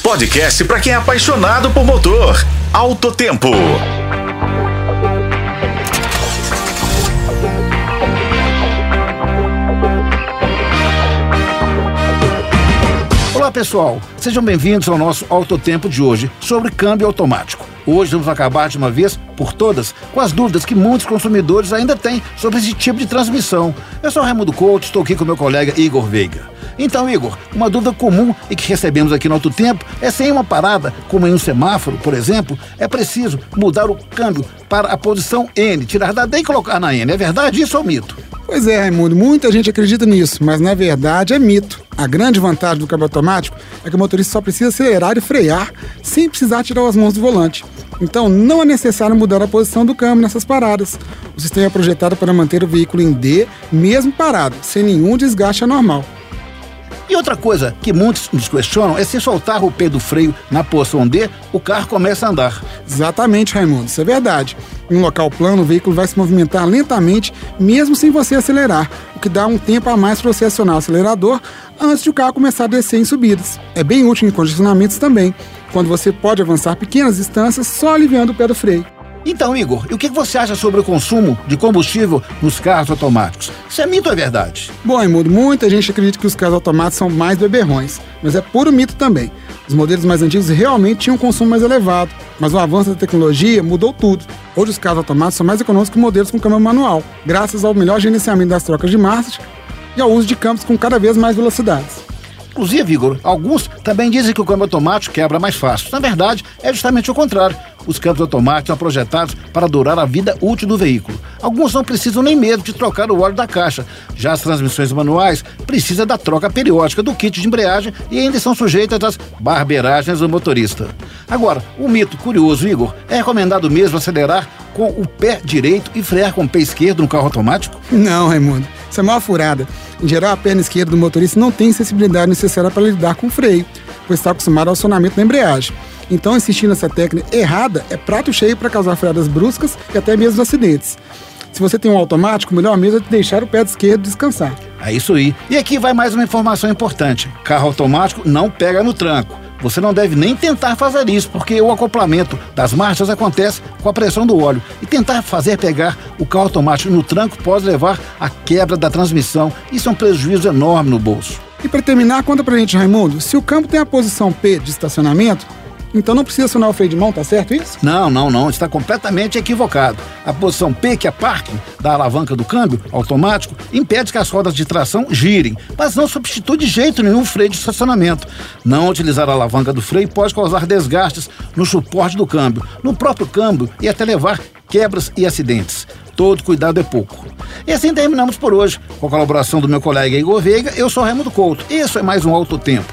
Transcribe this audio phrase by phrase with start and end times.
[0.00, 2.46] Podcast para quem é apaixonado por motor.
[2.72, 3.50] Alto Tempo.
[13.34, 17.66] Olá pessoal, sejam bem-vindos ao nosso Alto Tempo de hoje sobre câmbio automático.
[17.86, 21.96] Hoje vamos acabar de uma vez por todas com as dúvidas que muitos consumidores ainda
[21.96, 23.74] têm sobre esse tipo de transmissão.
[24.02, 26.51] Eu sou Raimundo Couto, estou aqui com meu colega Igor Veiga.
[26.78, 30.32] Então, Igor, uma dúvida comum e que recebemos aqui no Alto Tempo é se em
[30.32, 34.96] uma parada, como em um semáforo, por exemplo, é preciso mudar o câmbio para a
[34.96, 37.12] posição N, tirar da D e colocar na N.
[37.12, 38.16] É verdade isso ou mito?
[38.46, 41.82] Pois é, Raimundo, muita gente acredita nisso, mas na verdade é mito.
[41.96, 45.72] A grande vantagem do câmbio automático é que o motorista só precisa acelerar e frear
[46.02, 47.64] sem precisar tirar as mãos do volante.
[48.00, 50.98] Então não é necessário mudar a posição do câmbio nessas paradas.
[51.36, 55.64] O sistema é projetado para manter o veículo em D, mesmo parado, sem nenhum desgaste
[55.64, 56.04] anormal.
[57.12, 60.64] E outra coisa que muitos nos questionam é se soltar o pé do freio na
[60.64, 62.64] posição D, o carro começa a andar.
[62.88, 64.56] Exatamente, Raimundo, isso é verdade.
[64.90, 69.20] Em um local plano, o veículo vai se movimentar lentamente, mesmo sem você acelerar, o
[69.20, 71.38] que dá um tempo a mais para você acionar o acelerador
[71.78, 73.60] antes de o carro começar a descer em subidas.
[73.74, 75.34] É bem útil em congestionamentos também,
[75.70, 78.86] quando você pode avançar pequenas distâncias só aliviando o pé do freio.
[79.24, 83.52] Então, Igor, e o que você acha sobre o consumo de combustível nos carros automáticos?
[83.68, 84.70] Isso é mito ou é verdade?
[84.84, 88.72] Bom, Raimundo, muita gente acredita que os carros automáticos são mais beberrões, mas é puro
[88.72, 89.30] mito também.
[89.68, 93.62] Os modelos mais antigos realmente tinham um consumo mais elevado, mas o avanço da tecnologia
[93.62, 94.24] mudou tudo.
[94.56, 98.00] Hoje os carros automáticos são mais econômicos que modelos com câmbio manual, graças ao melhor
[98.00, 99.38] gerenciamento das trocas de marchas
[99.96, 102.12] e ao uso de campos com cada vez mais velocidades.
[102.50, 105.88] Inclusive, Igor, alguns também dizem que o câmbio automático quebra mais fácil.
[105.90, 107.56] Na verdade, é justamente o contrário.
[107.86, 111.18] Os câmbios automáticos são projetados para durar a vida útil do veículo.
[111.40, 113.84] Alguns não precisam nem mesmo de trocar o óleo da caixa.
[114.16, 118.54] Já as transmissões manuais precisam da troca periódica do kit de embreagem e ainda são
[118.54, 120.88] sujeitas às barbeiragens do motorista.
[121.28, 126.02] Agora, o um mito curioso, Igor, é recomendado mesmo acelerar com o pé direito e
[126.02, 127.78] frear com o pé esquerdo no carro automático?
[127.90, 128.66] Não, Raimundo.
[128.90, 129.66] Isso é uma furada.
[130.02, 133.30] Em geral, a perna esquerda do motorista não tem sensibilidade necessária para lidar com o
[133.30, 133.64] freio,
[134.06, 135.74] pois está acostumado ao acionamento da embreagem.
[136.12, 140.42] Então, insistir nessa técnica errada é prato cheio para causar freadas bruscas e até mesmo
[140.42, 140.98] acidentes.
[141.50, 144.54] Se você tem um automático, melhor mesmo é deixar o pé esquerdo descansar.
[144.84, 145.34] É isso aí.
[145.48, 149.40] E aqui vai mais uma informação importante: carro automático não pega no tranco.
[149.62, 153.92] Você não deve nem tentar fazer isso, porque o acoplamento das marchas acontece com a
[153.92, 154.62] pressão do óleo.
[154.82, 159.50] E tentar fazer pegar o carro automático no tranco pode levar à quebra da transmissão.
[159.72, 161.40] Isso é um prejuízo enorme no bolso.
[161.64, 164.70] E para terminar, conta pra gente, Raimundo, se o campo tem a posição P de
[164.70, 165.46] estacionamento,
[165.94, 167.78] então não precisa acionar o freio de mão, tá certo isso?
[167.82, 168.50] Não, não, não.
[168.50, 169.98] Está completamente equivocado.
[170.24, 174.54] A posição P, que é parking da alavanca do câmbio automático, impede que as rodas
[174.54, 178.26] de tração girem, mas não substitui de jeito nenhum o freio de estacionamento.
[178.64, 183.26] Não utilizar a alavanca do freio pode causar desgastes no suporte do câmbio, no próprio
[183.26, 185.86] câmbio e até levar quebras e acidentes.
[186.16, 187.26] Todo cuidado é pouco.
[187.66, 188.80] E assim terminamos por hoje.
[188.98, 191.64] Com a colaboração do meu colega Igor Veiga, eu sou Raimundo Couto.
[191.70, 192.92] Isso é mais um Alto Tempo.